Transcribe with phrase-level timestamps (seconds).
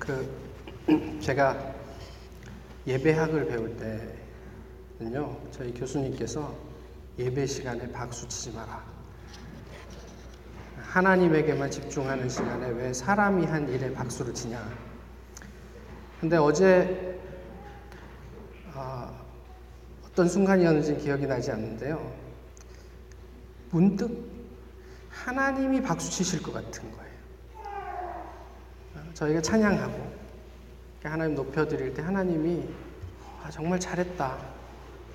[0.00, 1.74] 그 제가
[2.86, 3.76] 예배학을 배울
[4.98, 6.52] 때는요 저희 교수님께서
[7.18, 8.82] 예배 시간에 박수 치지 마라.
[10.78, 14.66] 하나님에게만 집중하는 시간에 왜 사람이 한 일에 박수를 치냐.
[16.20, 17.20] 근데 어제
[18.74, 19.14] 어,
[20.04, 22.12] 어떤 순간이었는지 기억이 나지 않는데요.
[23.70, 24.30] 문득
[25.10, 27.09] 하나님이 박수 치실 것 같은 거예요
[29.20, 30.10] 저희가 찬양하고
[31.04, 32.64] 하나님 높여드릴 때 하나님이
[33.42, 34.38] 아, 정말 잘했다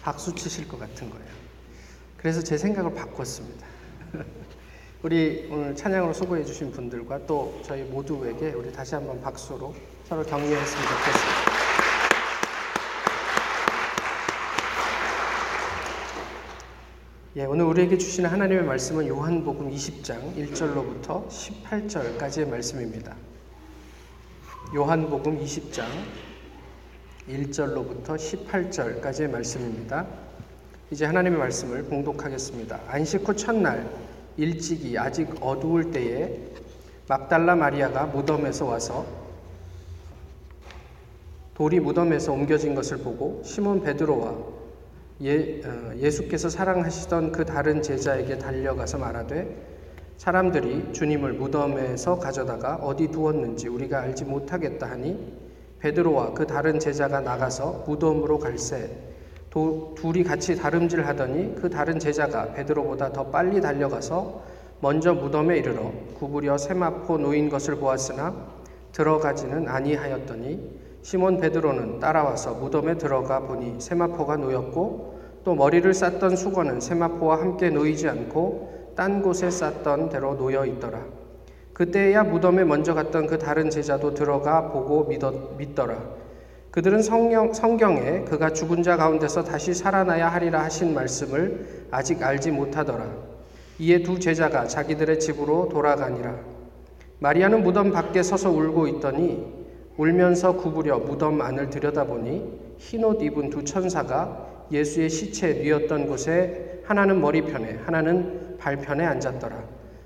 [0.02, 1.26] 박수 치실 것 같은 거예요.
[2.16, 3.66] 그래서 제 생각을 바꿨습니다.
[5.02, 9.74] 우리 오늘 찬양으로 수고해 주신 분들과 또 저희 모두에게 우리 다시 한번 박수로
[10.08, 11.56] 서로 격려했으면 좋겠습니다.
[17.38, 23.16] 예, 오늘 우리에게 주시는 하나님의 말씀은 요한복음 20장 1절로부터 18절까지의 말씀입니다.
[24.76, 25.86] 요한복음 20장
[27.30, 30.06] 1절로부터 18절까지의 말씀입니다.
[30.92, 32.82] 이제 하나님의 말씀을 봉독하겠습니다.
[32.86, 33.90] 안식 후 첫날
[34.36, 36.38] 일찍이 아직 어두울 때에
[37.08, 39.06] 막달라 마리아가 무덤에서 와서
[41.54, 44.36] 돌이 무덤에서 옮겨진 것을 보고 시몬 베드로와
[45.22, 49.75] 예, 어, 예수께서 사랑하시던 그 다른 제자에게 달려가서 말하되
[50.18, 55.34] 사람들이 주님을 무덤에서 가져다가 어디 두었는지 우리가 알지 못하겠다 하니
[55.80, 58.90] 베드로와 그 다른 제자가 나가서 무덤으로 갈새
[59.50, 64.44] 도, 둘이 같이 다름질 하더니 그 다른 제자가 베드로보다 더 빨리 달려가서
[64.82, 68.36] 먼저 무덤에 이르러 구부려 세마포 놓인 것을 보았으나
[68.92, 77.40] 들어가지는 아니하였더니 시몬 베드로는 따라와서 무덤에 들어가 보니 세마포가 놓였고 또 머리를 쌌던 수건은 세마포와
[77.40, 81.02] 함께 놓이지 않고 딴 곳에 쌌던 대로 놓여 있더라.
[81.74, 85.98] 그때야 무덤에 먼저 갔던 그 다른 제자도 들어가 보고 믿었, 믿더라.
[86.72, 93.06] 그들은 성령, 성경에 그가 죽은 자 가운데서 다시 살아나야 하리라 하신 말씀을 아직 알지 못하더라.
[93.80, 96.36] 이에 두 제자가 자기들의 집으로 돌아가니라.
[97.20, 99.46] 마리아는 무덤 밖에 서서 울고 있더니
[99.98, 107.80] 울면서 구부려 무덤 안을 들여다보니 흰옷 입은 두 천사가 예수의 시체 뉘었던 곳에 하나는 머리편에
[107.86, 109.64] 하나는 발편에 앉았더라.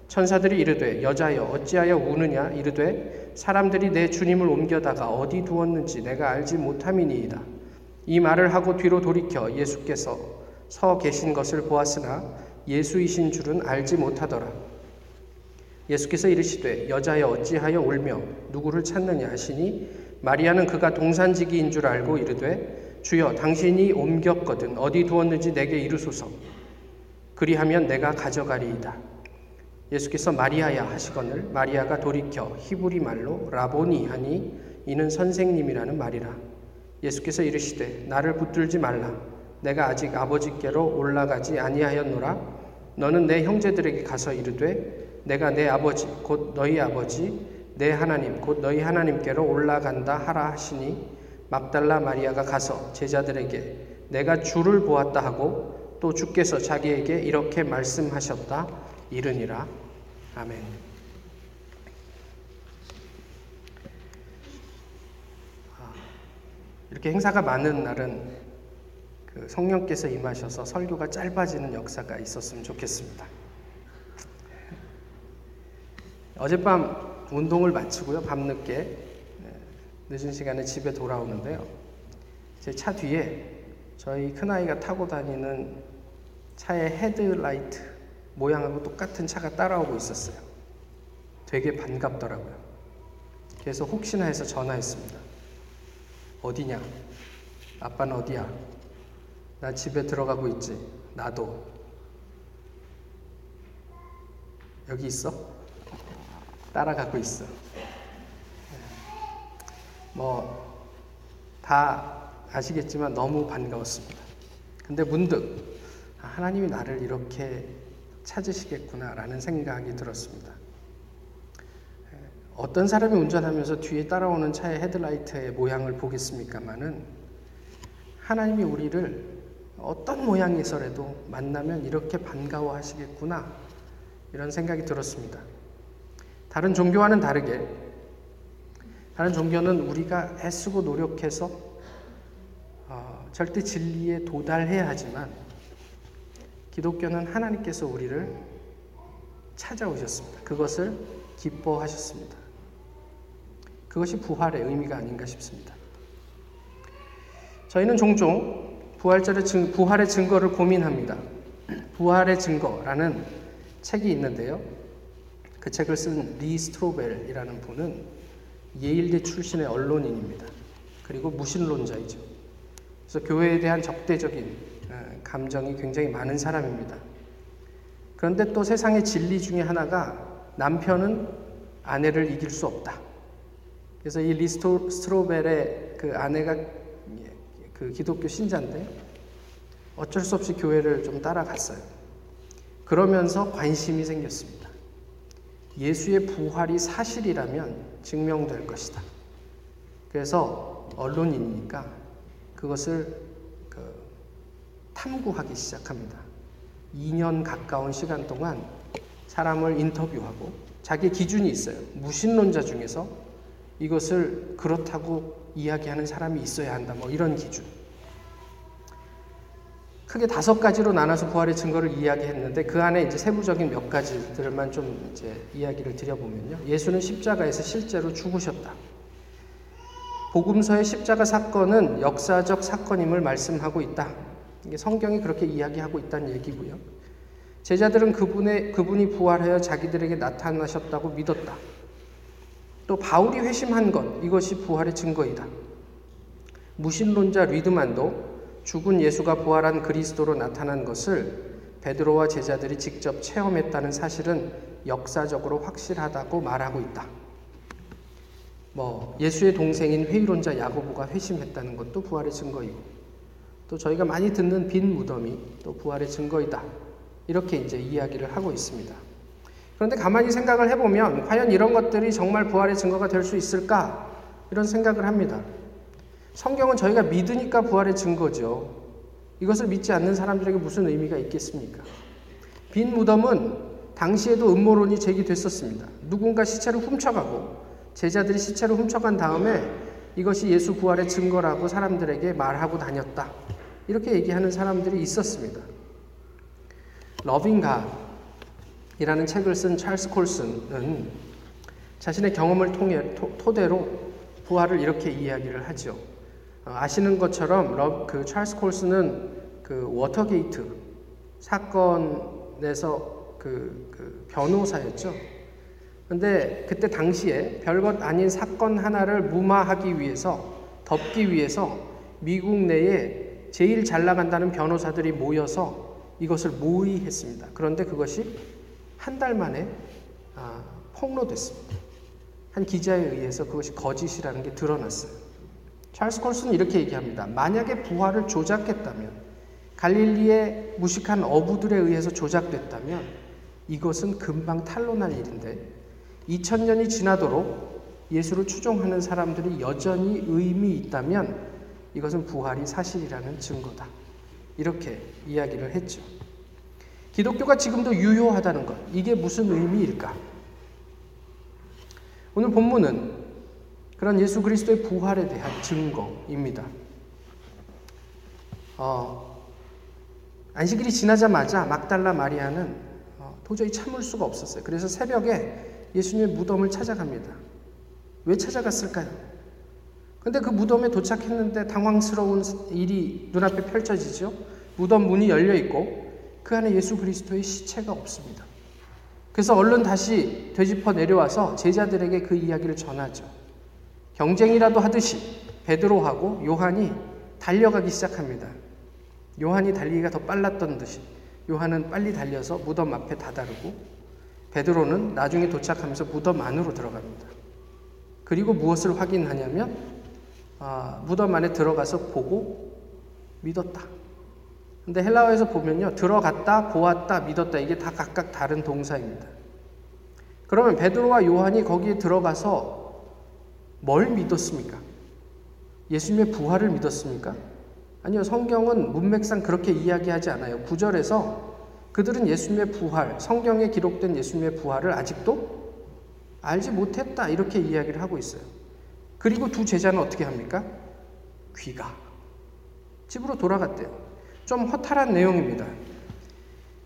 [0.08, 7.40] 천사들이 이르되 여자여 어찌하여 우느냐 이르되 사람들이 내 주님을 옮겨다가 어디 두었는지 내가 알지 못함이니이다.
[8.08, 10.18] 이 말을 하고 뒤로 돌이켜 예수께서
[10.68, 12.24] 서 계신 것을 보았으나
[12.68, 14.52] 예수이신 줄은 알지 못하더라.
[15.90, 18.22] 예수께서 이르시되 여자여 어찌하여 울며
[18.52, 19.90] 누구를 찾느냐 하시니
[20.22, 26.30] 마리아는 그가 동산지기인 줄 알고 이르되 주여 당신이 옮겼거든 어디 두었는지 내게 이르소서
[27.36, 28.98] 그리하면 내가 가져가리이다.
[29.92, 36.36] 예수께서 마리아야 하시거늘 마리아가 돌이켜 히브리 말로 라보니 하니 이는 선생님이라는 말이라.
[37.02, 39.12] 예수께서 이르시되 나를 붙들지 말라.
[39.62, 42.60] 내가 아직 아버지께로 올라가지 아니하였노라.
[42.96, 48.82] 너는 내 형제들에게 가서 이르되 내가 내 아버지 곧 너희 아버지 내 하나님 곧 너희
[48.82, 51.19] 하나님께로 올라간다 하라 하시니
[51.50, 58.68] 막달라 마리아가 가서 제자들에게 내가 주를 보았다 하고 또 주께서 자기에게 이렇게 말씀하셨다
[59.12, 59.68] 이르니라.
[60.36, 60.64] 아멘.
[65.78, 65.94] 아,
[66.92, 68.38] 이렇게 행사가 많은 날은
[69.26, 73.26] 그 성령께서 임하셔서 설교가 짧아지는 역사가 있었으면 좋겠습니다.
[76.38, 79.09] 어젯밤 운동을 마치고요, 밤늦게 네,
[80.10, 81.66] 늦은 시간에 집에 돌아오는데요.
[82.62, 83.58] 제 차 뒤에
[83.98, 85.84] 저희 큰아이가 타고 다니는
[86.56, 87.80] 차의 헤드라이트
[88.36, 90.38] 모양하고 똑같은 차가 따라오고 있었어요.
[91.46, 92.56] 되게 반갑더라고요.
[93.60, 95.18] 그래서 혹시나 해서 전화했습니다.
[96.42, 96.82] 어디냐?
[97.82, 98.50] 아빠는 어디야?
[99.62, 100.78] 나 집에 들어가고 있지.
[101.16, 101.66] 나도.
[104.90, 105.50] 여기 있어?
[106.74, 107.46] 따라가고 있어.
[110.14, 110.88] 뭐,
[111.62, 114.18] 다 아시겠지만 너무 반가웠습니다.
[114.86, 115.78] 근데 문득
[116.22, 117.68] 아, 하나님이 나를 이렇게
[118.24, 120.54] 찾으시겠구나라는 생각이 들었습니다.
[122.56, 127.06] 어떤 사람이 운전하면서 뒤에 따라오는 차의 헤드라이트의 모양을 보겠습니까마는
[128.20, 129.40] 하나님이 우리를
[129.78, 133.50] 어떤 모양에서라도 만나면 이렇게 반가워 하시겠구나
[134.34, 135.40] 이런 생각이 들었습니다.
[136.50, 137.66] 다른 종교와는 다르게
[139.20, 141.52] 다른 종교는 우리가 애쓰고 노력해서
[142.88, 145.30] 어, 절대 진리에 도달해야 하지만
[146.72, 148.34] 기독교는 하나님께서 우리를
[149.58, 150.42] 찾아오셨습니다.
[150.46, 150.98] 그것을
[151.36, 152.34] 기뻐하셨습니다.
[153.90, 155.76] 그것이 부활의 의미가 아닌가 싶습니다.
[157.68, 161.18] 저희는 종종 부활절의 증, 부활의 증거를 고민합니다.
[161.98, 163.26] 부활의 증거라는
[163.82, 164.62] 책이 있는데요.
[165.60, 168.19] 그 책을 쓴 리 스트로벨이라는 분은
[168.82, 170.46] 예일대 출신의 언론인입니다.
[171.04, 172.20] 그리고 무신론자이죠.
[173.08, 174.58] 그래서 교회에 대한 적대적인
[174.90, 176.96] 어, 감정이 굉장히 많은 사람입니다.
[178.16, 181.28] 그런데 또 세상의 진리 중에 하나가 남편은
[181.84, 183.00] 아내를 이길 수 없다.
[184.00, 186.56] 그래서 이 리 스트로벨의 그 아내가
[187.74, 188.88] 그 기독교 신자인데
[189.96, 191.78] 어쩔 수 없이 교회를 좀 따라갔어요.
[192.86, 194.70] 그러면서 관심이 생겼습니다.
[195.78, 199.02] 예수의 부활이 사실이라면 증명될 것이다.
[200.12, 201.86] 그래서 언론이니까
[202.56, 203.22] 그것을
[203.70, 203.94] 그
[204.94, 206.20] 탐구하기 시작합니다.
[206.96, 208.64] 2년 가까운 시간 동안
[209.28, 210.52] 사람을 인터뷰하고
[210.82, 211.78] 자기 기준이 있어요.
[211.94, 213.08] 무신론자 중에서
[213.80, 216.94] 이것을 그렇다고 이야기하는 사람이 있어야 한다.
[216.94, 217.64] 뭐 이런 기준.
[220.10, 225.40] 크게 다섯 가지로 나눠서 부활의 증거를 이야기했는데 그 안에 이제 세부적인 몇 가지들만 좀 이제
[225.54, 226.58] 이야기를 드려보면요.
[226.66, 228.74] 예수는 십자가에서 실제로 죽으셨다.
[230.34, 234.12] 복음서의 십자가 사건은 역사적 사건임을 말씀하고 있다.
[234.66, 236.80] 이게 성경이 그렇게 이야기하고 있다는 얘기고요.
[237.62, 241.54] 제자들은 그분의 그분이 부활하여 자기들에게 나타나셨다고 믿었다.
[242.88, 245.46] 또 바울이 회심한 것 이것이 부활의 증거이다.
[246.78, 248.29] 무신론자 리드만도
[248.70, 254.52] 죽은 예수가 부활한 그리스도로 나타난 것을 베드로와 제자들이 직접 체험했다는 사실은
[254.86, 257.08] 역사적으로 확실하다고 말하고 있다.
[258.74, 262.76] 뭐 예수의 동생인 회의론자 야고보가 회심했다는 것도 부활의 증거이고
[263.68, 266.62] 또 저희가 많이 듣는 빈 무덤이 또 부활의 증거이다.
[267.26, 268.94] 이렇게 이제 이야기를 하고 있습니다.
[269.78, 274.12] 그런데 가만히 생각을 해보면 과연 이런 것들이 정말 부활의 증거가 될 수 있을까?
[274.52, 275.42] 이런 생각을 합니다.
[276.34, 278.76] 성경은 저희가 믿으니까 부활의 증거죠.
[279.40, 281.84] 이것을 믿지 않는 사람들에게 무슨 의미가 있겠습니까?
[282.72, 285.88] 빈 무덤은 당시에도 음모론이 제기됐었습니다.
[286.10, 287.58] 누군가 시체를 훔쳐가고
[287.94, 289.70] 제자들이 시체를 훔쳐간 다음에
[290.16, 293.32] 이것이 예수 부활의 증거라고 사람들에게 말하고 다녔다.
[293.88, 295.60] 이렇게 얘기하는 사람들이 있었습니다.
[297.24, 298.10] 러빙가
[299.00, 301.10] 이라는 책을 쓴 찰스 콜슨은
[302.00, 303.88] 자신의 경험을 통해 토, 대로
[304.46, 305.98] 부활을 이렇게 이야기를 하죠.
[306.70, 310.72] 어, 아시는 것처럼 러, 그 찰스 콜슨은 그 워터게이트
[311.40, 315.14] 사건에서 그, 그 변호사였죠.
[316.08, 320.54] 근데 그때 당시에 별것 아닌 사건 하나를 무마하기 위해서
[320.86, 321.78] 덮기 위해서
[322.20, 327.48] 미국 내에 제일 잘 나간다는 변호사들이 모여서 이것을 모의했습니다.
[327.54, 328.38] 그런데 그것이
[328.98, 329.68] 한 달 만에
[330.36, 331.76] 아, 폭로됐습니다.
[332.52, 335.19] 한 기자에 의해서 그것이 거짓이라는 게 드러났어요.
[335.94, 337.28] 찰스 콜슨은 이렇게 얘기합니다.
[337.28, 339.12] 만약에 부활을 조작했다면,
[339.76, 343.02] 갈릴리의 무식한 어부들에 의해서 조작됐다면,
[343.68, 345.58] 이것은 금방 탄로날 일인데,
[346.28, 351.50] 2000년이 지나도록 예수를 추종하는 사람들이 여전히 의미 있다면,
[351.94, 353.86] 이것은 부활이 사실이라는 증거다.
[354.58, 356.02] 이렇게 이야기를 했죠.
[357.14, 360.14] 기독교가 지금도 유효하다는 것, 이게 무슨 의미일까?
[362.36, 363.29] 오늘 본문은
[364.00, 366.64] 그런 예수 그리스도의 부활에 대한 증거입니다.
[368.78, 369.46] 어,
[370.54, 372.76] 안식일이 지나자마자 막달라 마리아는
[373.18, 374.64] 어, 도저히 참을 수가 없었어요.
[374.64, 377.30] 그래서 새벽에 예수님의 무덤을 찾아갑니다.
[378.24, 379.10] 왜 찾아갔을까요?
[380.22, 384.34] 근데 그 무덤에 도착했는데 당황스러운 일이 눈앞에 펼쳐지죠.
[384.78, 386.10] 무덤 문이 열려 있고
[386.44, 388.46] 그 안에 예수 그리스도의 시체가 없습니다.
[389.34, 393.39] 그래서 얼른 다시 되짚어 내려와서 제자들에게 그 이야기를 전하죠.
[394.20, 395.18] 경쟁이라도 하듯이
[395.66, 396.92] 베드로하고 요한이
[397.40, 398.48] 달려가기 시작합니다.
[399.42, 401.00] 요한이 달리기가 더 빨랐던 듯이
[401.50, 403.74] 요한은 빨리 달려서 무덤 앞에 다다르고
[404.52, 407.28] 베드로는 나중에 도착하면서 무덤 안으로 들어갑니다.
[408.26, 409.74] 그리고 무엇을 확인하냐면
[410.60, 412.78] 아, 무덤 안에 들어가서 보고
[413.40, 413.84] 믿었다.
[414.84, 415.96] 근데 헬라어에서 보면요.
[415.96, 417.58] 들어갔다, 보았다, 믿었다.
[417.60, 419.26] 이게 다 각각 다른 동사입니다.
[420.48, 422.79] 그러면 베드로와 요한이 거기에 들어가서
[423.82, 424.78] 뭘 믿었습니까?
[425.92, 427.36] 예수님의 부활을 믿었습니까?
[428.04, 428.24] 아니요.
[428.24, 430.62] 성경은 문맥상 그렇게 이야기하지 않아요.
[430.64, 431.50] 구절에서
[431.92, 435.60] 그들은 예수님의 부활, 성경에 기록된 예수님의 부활을 아직도
[436.42, 437.28] 알지 못했다.
[437.28, 438.42] 이렇게 이야기를 하고 있어요.
[439.18, 440.64] 그리고 두 제자는 어떻게 합니까?
[441.58, 441.94] 귀가.
[443.08, 443.90] 집으로 돌아갔대요.
[444.46, 445.66] 좀 허탈한 내용입니다.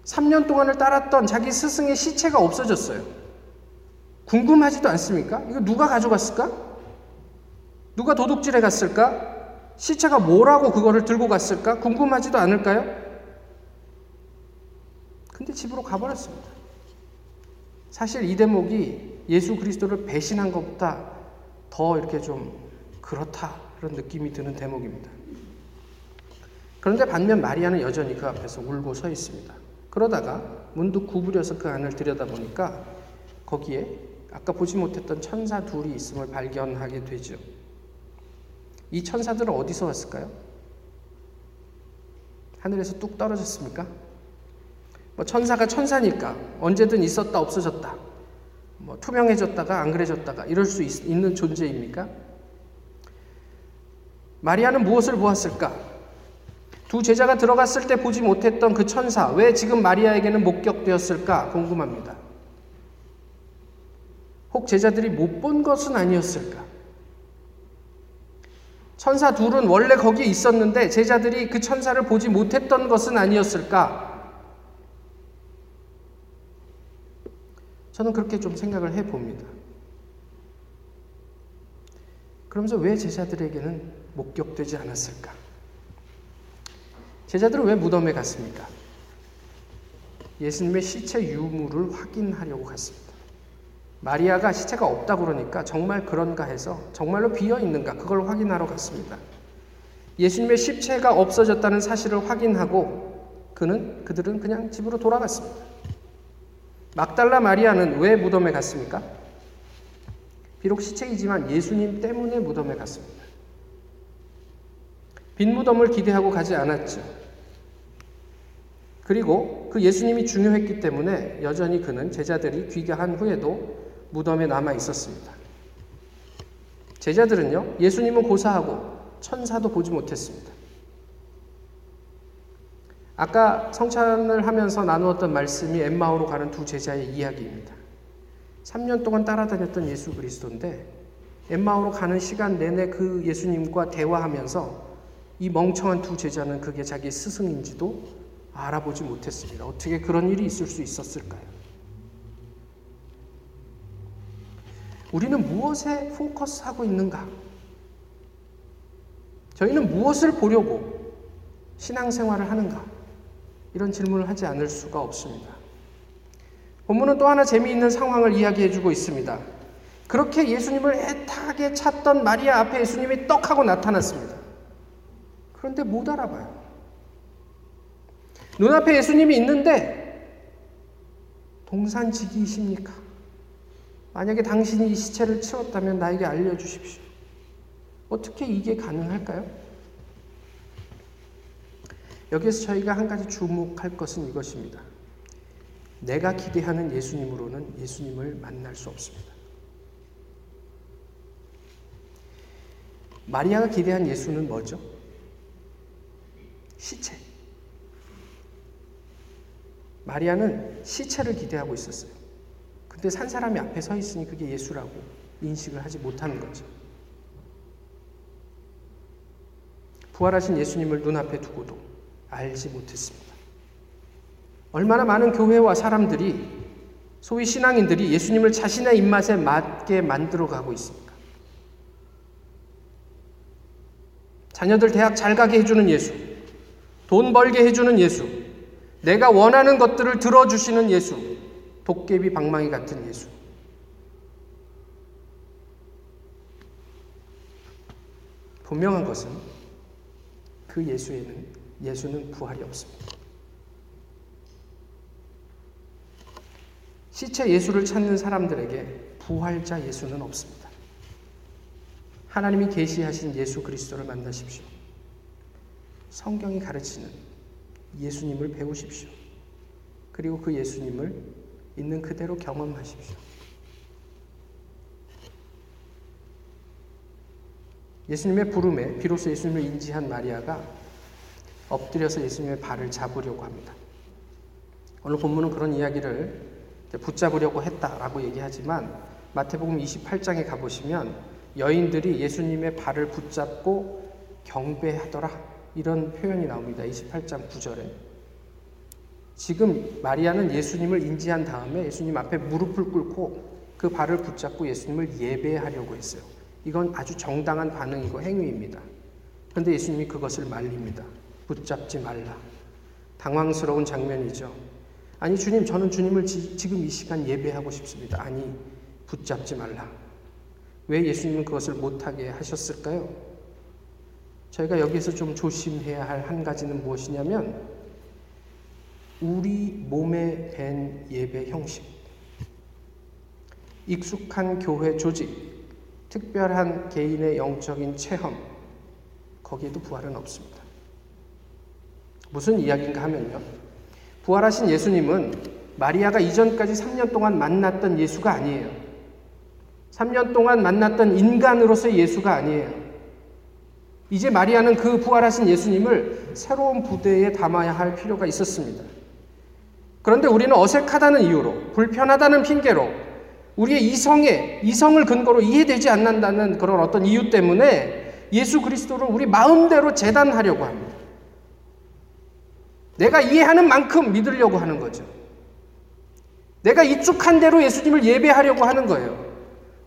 [0.05, 3.03] 3년 동안을 따랐던 자기 스승의 시체가 없어졌어요.
[4.25, 5.43] 궁금하지도 않습니까?
[5.49, 6.72] 이거 누가 가져갔을까?
[7.95, 9.33] 누가 도둑질해 갔을까?
[9.77, 11.79] 시체가 뭐라고 그거를 들고 갔을까?
[11.79, 13.03] 궁금하지도 않을까요?
[15.31, 16.47] 근데 집으로 가버렸습니다.
[17.89, 21.11] 사실 이 대목이 예수 그리스도를 배신한 것보다
[21.69, 22.51] 더 이렇게 좀
[23.01, 25.09] 그렇다 그런 느낌이 드는 대목입니다.
[26.79, 29.53] 그런데 반면 마리아는 여전히 그 앞에서 울고 서 있습니다.
[29.89, 30.41] 그러다가
[30.73, 32.83] 문득 구부려서 그 안을 들여다보니까
[33.45, 33.87] 거기에
[34.31, 37.35] 아까 보지 못했던 천사 둘이 있음을 발견하게 되죠.
[38.93, 40.29] 이 천사들은 어디서 왔을까요?
[42.59, 43.87] 하늘에서 뚝 떨어졌습니까?
[45.15, 47.95] 뭐 천사가 천사니까 언제든 있었다 없어졌다.
[48.77, 52.07] 뭐 투명해졌다가 안 그래졌다가 이럴 수 있, 있는 존재입니까?
[54.41, 55.73] 마리아는 무엇을 보았을까?
[56.87, 62.15] 두 제자가 들어갔을 때 보지 못했던 그 천사, 왜 지금 마리아에게는 목격되었을까 궁금합니다.
[64.53, 66.72] 혹 제자들이 못 본 것은 아니었을까?
[68.97, 74.11] 천사 둘은 원래 거기에 있었는데 제자들이 그 천사를 보지 못했던 것은 아니었을까?
[77.91, 79.45] 저는 그렇게 좀 생각을 해 봅니다.
[82.49, 85.33] 그러면서 왜 제자들에게는 목격되지 않았을까?
[87.27, 88.67] 제자들은 왜 무덤에 갔습니까?
[90.39, 93.12] 예수님의 시체 유물을 확인하려고 갔습니다.
[94.03, 99.17] 마리아가 시체가 없다 그러니까 정말 그런가 해서 정말로 비어 있는가 그걸 확인하러 갔습니다.
[100.19, 105.55] 예수님의 시체가 없어졌다는 사실을 확인하고 그는 그들은 그냥 집으로 돌아갔습니다.
[106.97, 109.01] 막달라 마리아는 왜 무덤에 갔습니까?
[110.59, 113.23] 비록 시체이지만 예수님 때문에 무덤에 갔습니다.
[115.37, 117.01] 빈 무덤을 기대하고 가지 않았죠.
[119.03, 123.82] 그리고 그 예수님이 중요했기 때문에 여전히 그는 제자들이 귀가한 후에도
[124.13, 125.33] 무덤에 남아 있었습니다.
[126.99, 130.51] 제자들은요, 예수님은 고사하고 천사도 보지 못했습니다.
[133.15, 137.73] 아까 성찬을 하면서 나누었던 말씀이 엠마오로 가는 두 제자의 이야기입니다.
[138.63, 140.85] 3년 동안 따라다녔던 예수 그리스도인데
[141.49, 144.93] 엠마오로 가는 시간 내내 그 예수님과 대화하면서
[145.39, 148.03] 이 멍청한 두 제자는 그게 자기 스승인지도
[148.53, 149.65] 알아보지 못했습니다.
[149.65, 151.41] 어떻게 그런 일이 있을 수 있었을까요?
[155.13, 157.25] 우리는 무엇에 포커스하고 있는가?
[159.53, 161.13] 저희는 무엇을 보려고
[161.77, 162.83] 신앙생활을 하는가?
[163.75, 165.53] 이런 질문을 하지 않을 수가 없습니다.
[166.87, 169.39] 본문은 또 하나 재미있는 상황을 이야기해 주고 있습니다.
[170.07, 174.35] 그렇게 예수님을 애타게 찾던 마리아 앞에 예수님이 떡 하고 나타났습니다.
[175.53, 176.63] 그런데 못 알아봐요.
[178.59, 180.01] 눈앞에 예수님이 있는데
[181.67, 183.02] 동산지기이십니까?
[184.13, 187.01] 만약에 당신이 이 시체를 치웠다면 나에게 알려주십시오.
[188.09, 189.63] 어떻게 이게 가능할까요?
[192.31, 194.81] 여기에서 저희가 한 가지 주목할 것은 이것입니다.
[195.99, 199.33] 내가 기대하는 예수님으로는 예수님을 만날 수 없습니다.
[203.25, 204.79] 마리아가 기대한 예수는 뭐죠?
[206.77, 207.17] 시체.
[210.03, 212.22] 마리아는 시체를 기대하고 있었어요.
[213.03, 214.89] 근데 산 사람이 앞에 서 있으니 그게 예수라고
[215.41, 216.63] 인식을 하지 못하는 거죠.
[220.13, 221.77] 부활하신 예수님을 눈앞에 두고도
[222.29, 223.33] 알지 못했습니다.
[224.71, 226.47] 얼마나 많은 교회와 사람들이
[227.19, 231.11] 소위 신앙인들이 예수님을 자신의 입맛에 맞게 만들어 가고 있습니까?
[234.53, 236.13] 자녀들 대학 잘 가게 해주는 예수,
[237.07, 238.25] 돈 벌게 해주는 예수,
[239.01, 241.32] 내가 원하는 것들을 들어주시는 예수,
[241.83, 243.27] 도깨비 방망이 같은 예수.
[248.63, 249.29] 분명한 것은
[250.67, 251.47] 그 예수에는
[251.83, 253.05] 예수는 부활이 없습니다.
[257.11, 260.69] 시체 예수를 찾는 사람들에게 부활자 예수는 없습니다.
[262.27, 264.63] 하나님이 계시하신 예수 그리스도를 만나십시오.
[266.09, 267.11] 성경이 가르치는
[267.99, 269.09] 예수님을 배우십시오.
[270.11, 271.42] 그리고 그 예수님을
[271.77, 273.15] 있는 그대로 경험하십시오.
[278.09, 280.61] 예수님의 부름에 비로소 예수님을 인지한 마리아가
[281.69, 283.73] 엎드려서 예수님의 발을 잡으려고 합니다.
[285.03, 286.53] 오늘 본문은 그런 이야기를
[287.01, 288.93] 붙잡으려고 했다라고 얘기하지만
[289.33, 291.15] 마태복음 28장에 가보시면
[291.57, 294.13] 여인들이 예수님의 발을 붙잡고
[294.43, 295.29] 경배하더라
[295.75, 296.83] 이런 표현이 나옵니다.
[296.83, 298.12] 28장 9절에.
[299.35, 306.21] 지금 마리아는 예수님을 인지한 다음에 예수님 앞에 무릎을 꿇고 그 발을 붙잡고 예수님을 예배하려고 했어요.
[306.65, 308.79] 이건 아주 정당한 반응이고 행위입니다.
[309.51, 311.03] 그런데 예수님이 그것을 말립니다.
[311.47, 312.37] 붙잡지 말라.
[313.17, 314.53] 당황스러운 장면이죠.
[315.19, 318.21] 아니, 주님, 저는 주님을 지, 지금 이 시간 예배하고 싶습니다.
[318.21, 318.53] 아니,
[319.05, 319.89] 붙잡지 말라.
[320.87, 323.09] 왜 예수님은 그것을 못하게 하셨을까요?
[324.51, 327.72] 저희가 여기서 좀 조심해야 할 한 가지는 무엇이냐면,
[329.23, 331.81] 우리 몸에 밴 예배 형식,
[333.87, 335.29] 익숙한 교회 조직,
[336.09, 338.35] 특별한 개인의 영적인 체험,
[339.41, 340.57] 거기에도 부활은 없습니다.
[342.31, 343.39] 무슨 이야기인가 하면요.
[344.25, 345.33] 부활하신 예수님은
[345.77, 348.69] 마리아가 이전까지 3년 동안 만났던 예수가 아니에요.
[349.91, 352.73] 3년 동안 만났던 인간으로서의 예수가 아니에요.
[354.09, 359.02] 이제 마리아는 그 부활하신 예수님을 새로운 부대에 담아야 할 필요가 있었습니다.
[360.03, 362.89] 그런데 우리는 어색하다는 이유로, 불편하다는 핑계로,
[363.55, 370.65] 우리의 이성에, 이성을 근거로 이해되지 않는다는 그런 어떤 이유 때문에 예수 그리스도를 우리 마음대로 재단하려고
[370.65, 370.93] 합니다.
[372.97, 375.05] 내가 이해하는 만큼 믿으려고 하는 거죠.
[376.63, 379.23] 내가 익숙한 대로 예수님을 예배하려고 하는 거예요.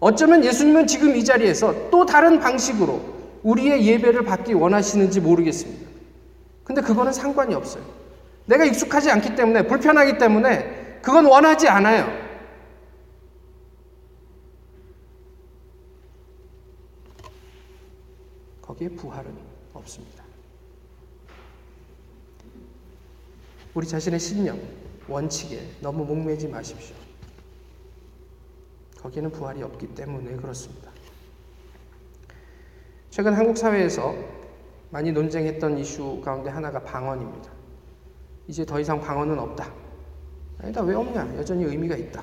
[0.00, 3.00] 어쩌면 예수님은 지금 이 자리에서 또 다른 방식으로
[3.42, 5.86] 우리의 예배를 받기 원하시는지 모르겠습니다.
[6.64, 7.82] 근데 그거는 상관이 없어요.
[8.46, 12.26] 내가 익숙하지 않기 때문에, 불편하기 때문에, 그건 원하지 않아요.
[18.62, 19.32] 거기에 부활은
[19.74, 20.24] 없습니다.
[23.74, 24.60] 우리 자신의 신념,
[25.08, 26.96] 원칙에 너무 목매지 마십시오.
[29.00, 30.90] 거기는 부활이 없기 때문에 그렇습니다.
[33.10, 34.14] 최근 한국 사회에서
[34.90, 37.55] 많이 논쟁했던 이슈 가운데 하나가 방언입니다.
[38.48, 39.72] 이제 더 이상 방언은 없다.
[40.58, 41.36] 아니다, 왜 없냐?
[41.36, 42.22] 여전히 의미가 있다.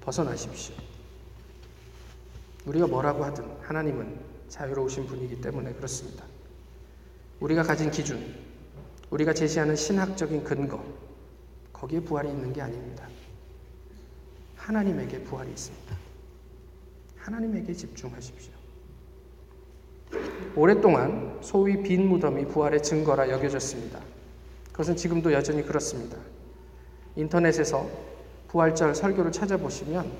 [0.00, 0.74] 벗어나십시오.
[2.66, 4.18] 우리가 뭐라고 하든 하나님은
[4.48, 6.24] 자유로우신 분이기 때문에 그렇습니다.
[7.40, 8.34] 우리가 가진 기준,
[9.10, 10.82] 우리가 제시하는 신학적인 근거,
[11.72, 13.08] 거기에 부활이 있는 게 아닙니다.
[14.56, 15.96] 하나님에게 부활이 있습니다.
[17.16, 18.52] 하나님에게 집중하십시오.
[20.54, 24.00] 오랫동안 소위 빈 무덤이 부활의 증거라 여겨졌습니다.
[24.72, 26.16] 그것은 지금도 여전히 그렇습니다.
[27.16, 27.88] 인터넷에서
[28.48, 30.10] 부활절 설교를 찾아보시면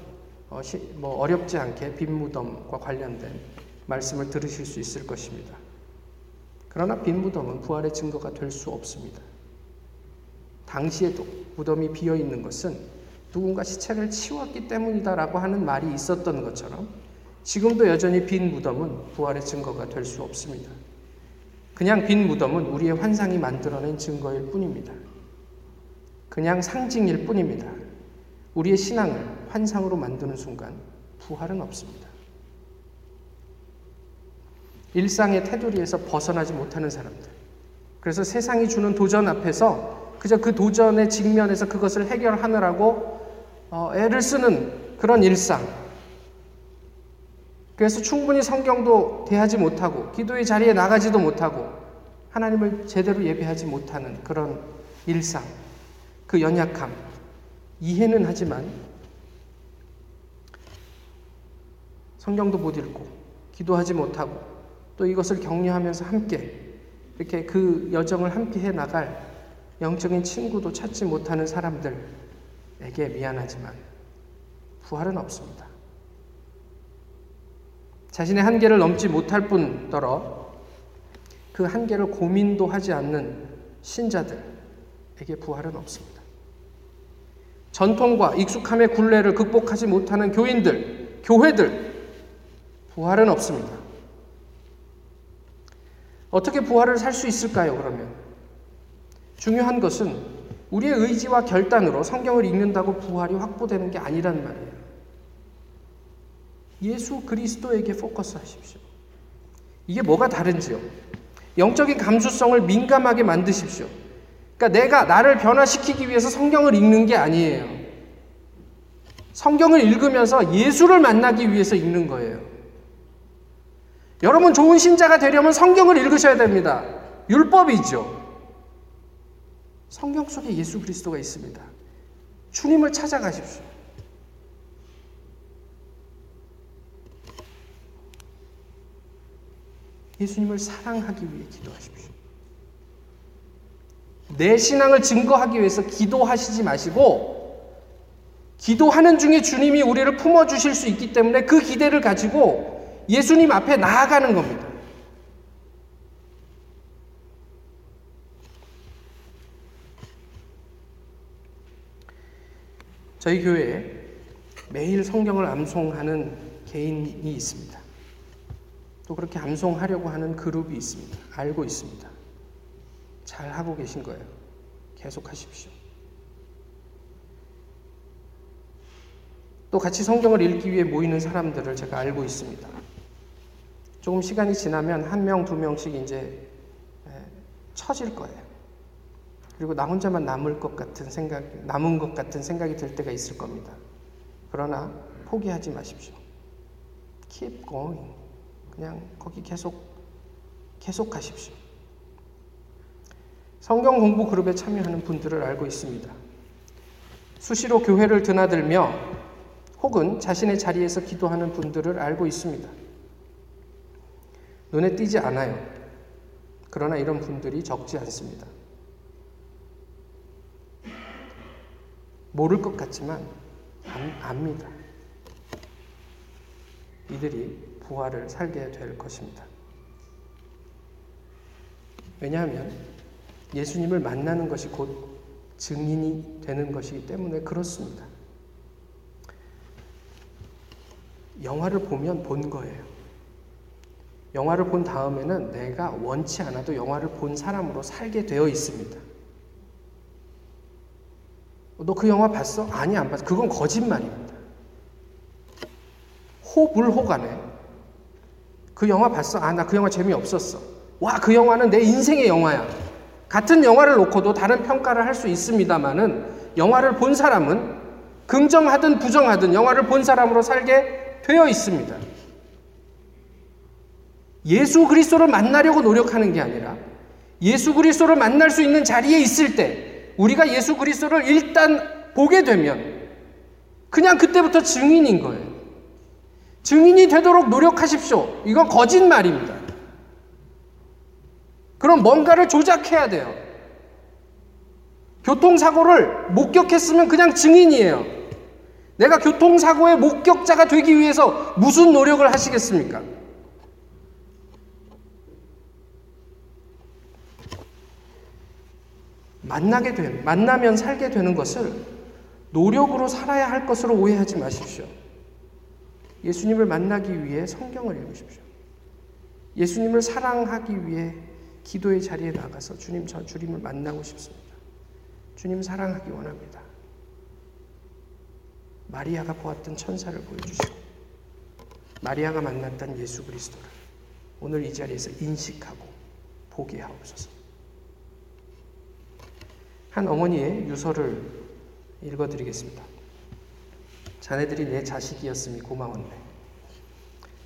[0.51, 0.61] 어,
[0.97, 3.41] 뭐 어렵지 않게 빈 무덤과 관련된
[3.87, 5.57] 말씀을 들으실 수 있을 것입니다.
[6.69, 9.21] 그러나 빈 무덤은 부활의 증거가 될 수 없습니다.
[10.67, 12.79] 당시에도 무덤이 비어 있는 것은
[13.31, 16.89] 누군가 시체를 치웠기 때문이다라고 하는 말이 있었던 것처럼
[17.45, 20.71] 지금도 여전히 빈 무덤은 부활의 증거가 될 수 없습니다.
[21.75, 24.93] 그냥 빈 무덤은 우리의 환상이 만들어낸 증거일 뿐입니다.
[26.29, 27.67] 그냥 상징일 뿐입니다.
[28.55, 30.75] 우리의 신앙을 환상으로 만드는 순간
[31.19, 32.09] 부활은 없습니다.
[34.95, 37.31] 일상의 테두리에서 벗어나지 못하는 사람들.
[38.01, 43.21] 그래서 세상이 주는 도전 앞에서 그저 그 도전의 직면에서 그것을 해결하느라고
[43.71, 45.67] 어, 애를 쓰는 그런 일상.
[47.83, 51.69] 그래서 충분히 성경도 대하지 못하고 기도의 자리에 나가지도 못하고
[52.31, 54.61] 하나님을 제대로 예배하지 못하는 그런
[55.05, 55.43] 일상.
[56.29, 56.95] 그 연약함.
[57.81, 58.65] 이해는 하지만
[62.19, 63.05] 성경도 못 읽고
[63.51, 64.41] 기도하지 못하고
[64.97, 66.77] 또 이것을 격려하면서 함께
[67.19, 69.27] 이렇게 그 여정을 함께 해 나갈
[69.81, 73.75] 영적인 친구도 찾지 못하는 사람들에게 미안하지만
[74.83, 75.72] 부활은 없습니다.
[78.13, 80.53] 자신의 한계를 넘지 못할 뿐더러
[81.53, 83.49] 그 한계를 고민도 하지 않는
[83.81, 86.23] 신자들에게 부활은 없습니다.
[87.73, 91.93] 전통과 익숙함의 굴레를 극복하지 못하는 교인들, 교회들,
[92.95, 93.71] 부활은 없습니다.
[96.31, 98.09] 어떻게 부활을 살 수 있을까요, 그러면?
[99.37, 104.82] 중요한 것은 우리의 의지와 결단으로 성경을 읽는다고 부활이 확보되는 게 아니란 말이에요.
[106.83, 108.81] 예수 그리스도에게 포커스 하십시오.
[109.87, 110.81] 이게 뭐가 다른지요?
[111.59, 113.87] 영적인 감수성을 민감하게 만드십시오.
[114.57, 117.83] 그러니까 내가 나를 변화시키기 위해서 성경을 읽는 게 아니에요.
[119.33, 122.41] 성경을 읽으면서 예수를 만나기 위해서 읽는 거예요.
[124.23, 126.85] 여러분 좋은 신자가 되려면 성경을 읽으셔야 됩니다.
[127.29, 128.23] 율법이죠.
[129.89, 131.61] 성경 속에 예수 그리스도가 있습니다.
[132.53, 133.72] 주님을 찾아가십시오.
[140.23, 142.11] 예수님을 사랑하기 위해 기도하십시오.
[144.37, 147.33] 내 신앙을 증거하기 위해서 기도하시지 마시고
[148.57, 154.33] 기도하는 중에 주님이 우리를 품어 주실 수 있기 때문에 그 기대를 가지고 예수님 앞에 나아가는
[154.35, 154.69] 겁니다.
[163.19, 163.85] 저희 교회에
[164.71, 167.82] 매일 성경을 암송하는 개인이 있습니다.
[169.07, 171.19] 또 그렇게 암송하려고 하는 그룹이 있습니다.
[171.33, 172.09] 알고 있습니다.
[173.25, 174.25] 잘 하고 계신 거예요.
[174.97, 175.71] 계속 하십시오.
[179.71, 182.69] 또 같이 성경을 읽기 위해 모이는 사람들을 제가 알고 있습니다.
[184.01, 186.49] 조금 시간이 지나면 한 명, 두 명씩 이제
[187.75, 188.43] 처질 거예요.
[189.57, 193.73] 그리고 나 혼자만 남을 것 같은 생각, 남은 것 같은 생각이 들 때가 있을 겁니다.
[194.51, 194.93] 그러나
[195.25, 196.15] 포기하지 마십시오.
[197.29, 198.22] Keep going.
[198.75, 199.75] 그냥 거기 계속,
[200.81, 201.55] 계속 가십시오.
[203.61, 206.13] 성경 공부 그룹에 참여하는 분들을 알고 있습니다.
[207.39, 208.93] 수시로 교회를 드나들며
[209.81, 212.69] 혹은 자신의 자리에서 기도하는 분들을 알고 있습니다.
[214.73, 215.57] 눈에 띄지 않아요.
[216.71, 218.47] 그러나 이런 분들이 적지 않습니다.
[222.33, 223.25] 모를 것 같지만
[224.23, 224.67] 압니다.
[227.11, 229.45] 이들이 부활을 살게 될 것입니다.
[232.21, 232.73] 왜냐하면
[233.55, 235.21] 예수님을 만나는 것이 곧
[235.59, 238.07] 증인이 되는 것이기 때문에 그렇습니다.
[241.43, 242.83] 영화를 보면 본 거예요.
[244.35, 248.99] 영화를 본 다음에는 내가 원치 않아도 영화를 본 사람으로 살게 되어 있습니다.
[251.79, 252.67] 너 그 영화 봤어?
[252.71, 253.25] 아니, 안 봤어.
[253.25, 254.33] 그건 거짓말입니다.
[256.55, 257.52] 호불호간에
[258.83, 259.39] 그 영화 봤어?
[259.39, 260.59] 아, 나 그 영화 재미없었어.
[260.99, 262.67] 와, 그 영화는 내 인생의 영화야.
[263.29, 266.25] 같은 영화를 놓고도 다른 평가를 할 수 있습니다만은
[266.57, 267.77] 영화를 본 사람은
[268.27, 271.95] 긍정하든 부정하든 영화를 본 사람으로 살게 되어 있습니다.
[274.47, 276.77] 예수 그리스도를 만나려고 노력하는 게 아니라
[277.41, 281.81] 예수 그리스도를 만날 수 있는 자리에 있을 때 우리가 예수 그리스도를 일단
[282.15, 282.83] 보게 되면
[283.91, 285.52] 그냥 그때부터 증인인 거예요.
[286.63, 288.43] 증인이 되도록 노력하십시오.
[288.47, 289.55] 이건 거짓말입니다.
[291.79, 293.35] 그럼 뭔가를 조작해야 돼요.
[295.25, 298.05] 교통사고를 목격했으면 그냥 증인이에요.
[298.97, 303.03] 내가 교통사고의 목격자가 되기 위해서 무슨 노력을 하시겠습니까?
[309.43, 311.73] 만나게 된, 만나면 살게 되는 것을
[312.51, 314.85] 노력으로 살아야 할 것으로 오해하지 마십시오.
[316.25, 318.43] 예수님을 만나기 위해 성경을 읽으십시오.
[319.57, 321.15] 예수님을 사랑하기 위해
[321.65, 324.57] 기도의 자리에 나가서 주님, 저 주님을 만나고 싶습니다.
[325.37, 326.61] 주님 사랑하기 원합니다.
[328.89, 330.75] 마리아가 보았던 천사를 보여주시고,
[332.03, 333.67] 마리아가 만났던 예수 그리스도를
[334.41, 335.87] 오늘 이 자리에서 인식하고
[336.51, 337.31] 보게 하옵소서.
[339.91, 341.23] 한 어머니의 유서를
[342.03, 342.92] 읽어드리겠습니다.
[344.23, 346.07] 자네들이 내 자식이었음이 고마웠네.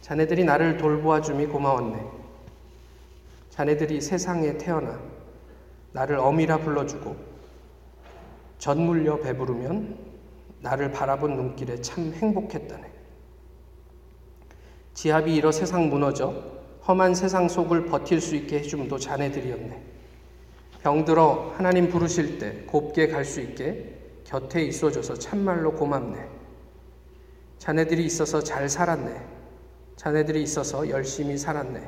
[0.02, 2.04] 자네들이 나를 돌보아 줌이 고마웠네.
[3.48, 5.00] 자네들이 세상에 태어나
[5.92, 7.16] 나를 어미라 불러주고
[8.58, 9.98] 젖 물려 배부르면
[10.60, 12.92] 나를 바라본 눈길에 참 행복했다네.
[14.92, 16.44] 지압이 일어 세상 무너져
[16.86, 19.82] 험한 세상 속을 버틸 수 있게 해줌도 자네들이었네.
[20.82, 26.35] 병들어 하나님 부르실 때 곱게 갈 수 있게 곁에 있어줘서 참말로 고맙네.
[27.58, 29.20] 자네들이 있어서 잘 살았네.
[29.96, 31.82] 자네들이 있어서 열심히 살았네.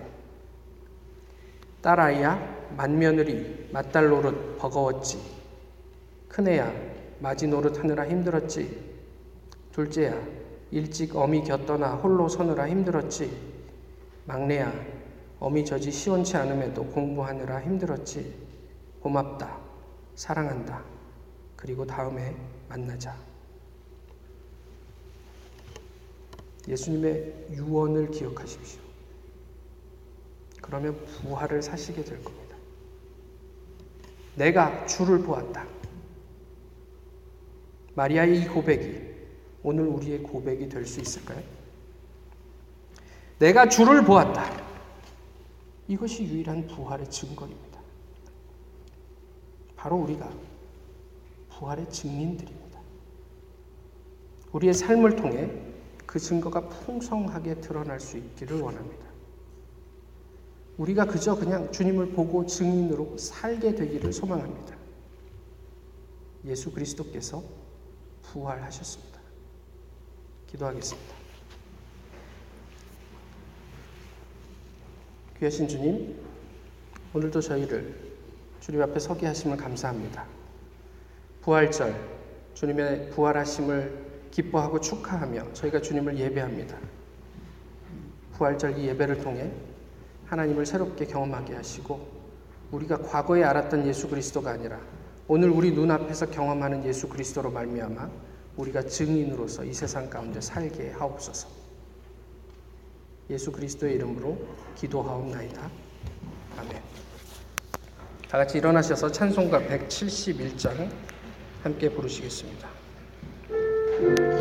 [1.82, 5.18] 딸아이야, 맏며느리, 맏딸 노릇 버거웠지.
[6.28, 6.72] 큰애야,
[7.20, 8.98] 맞이 노릇 하느라 힘들었지.
[9.72, 10.20] 둘째야,
[10.70, 13.30] 일찍 어미 곁떠나 홀로 서느라 힘들었지.
[14.24, 14.72] 막내야,
[15.40, 18.34] 어미 젖이 시원치 않음에도 공부하느라 힘들었지.
[19.00, 19.56] 고맙다.
[20.16, 20.82] 사랑한다.
[21.56, 22.34] 그리고 다음에
[22.68, 23.27] 만나자.
[26.68, 28.80] 예수님의 유언을 기억하십시오.
[30.60, 32.56] 그러면 부활을 사시게 될 겁니다.
[34.36, 35.66] 내가 주를 보았다.
[37.94, 39.08] 마리아의 이 고백이
[39.62, 41.42] 오늘 우리의 고백이 될 수 있을까요?
[43.38, 44.68] 내가 주를 보았다.
[45.88, 47.80] 이것이 유일한 부활의 증거입니다.
[49.74, 50.30] 바로 우리가
[51.50, 52.78] 부활의 증인들입니다.
[54.52, 55.67] 우리의 삶을 통해
[56.08, 59.06] 그 증거가 풍성하게 드러날 수 있기를 원합니다.
[60.78, 64.74] 우리가 그저 그냥 주님을 보고 증인으로 살게 되기를 소망합니다.
[66.46, 67.44] 예수 그리스도께서
[68.22, 69.20] 부활하셨습니다.
[70.46, 71.14] 기도하겠습니다.
[75.40, 76.18] 귀하신 주님,
[77.12, 77.94] 오늘도 저희를
[78.60, 80.24] 주님 앞에 서게 하심을 감사합니다.
[81.42, 81.94] 부활절,
[82.54, 86.76] 주님의 부활하심을 기뻐하고 축하하며 저희가 주님을 예배합니다.
[88.32, 89.50] 부활절 이 예배를 통해
[90.26, 92.18] 하나님을 새롭게 경험하게 하시고
[92.70, 94.78] 우리가 과거에 알았던 예수 그리스도가 아니라
[95.26, 98.10] 오늘 우리 눈앞에서 경험하는 예수 그리스도로 말미암아
[98.56, 101.48] 우리가 증인으로서 이 세상 가운데 살게 하옵소서.
[103.30, 104.38] 예수 그리스도의 이름으로
[104.76, 105.70] 기도하옵나이다.
[106.58, 106.82] 아멘.
[108.28, 110.90] 다 같이 일어나셔서 찬송가 171장
[111.62, 112.67] 함께 부르시겠습니다.
[114.00, 114.38] Música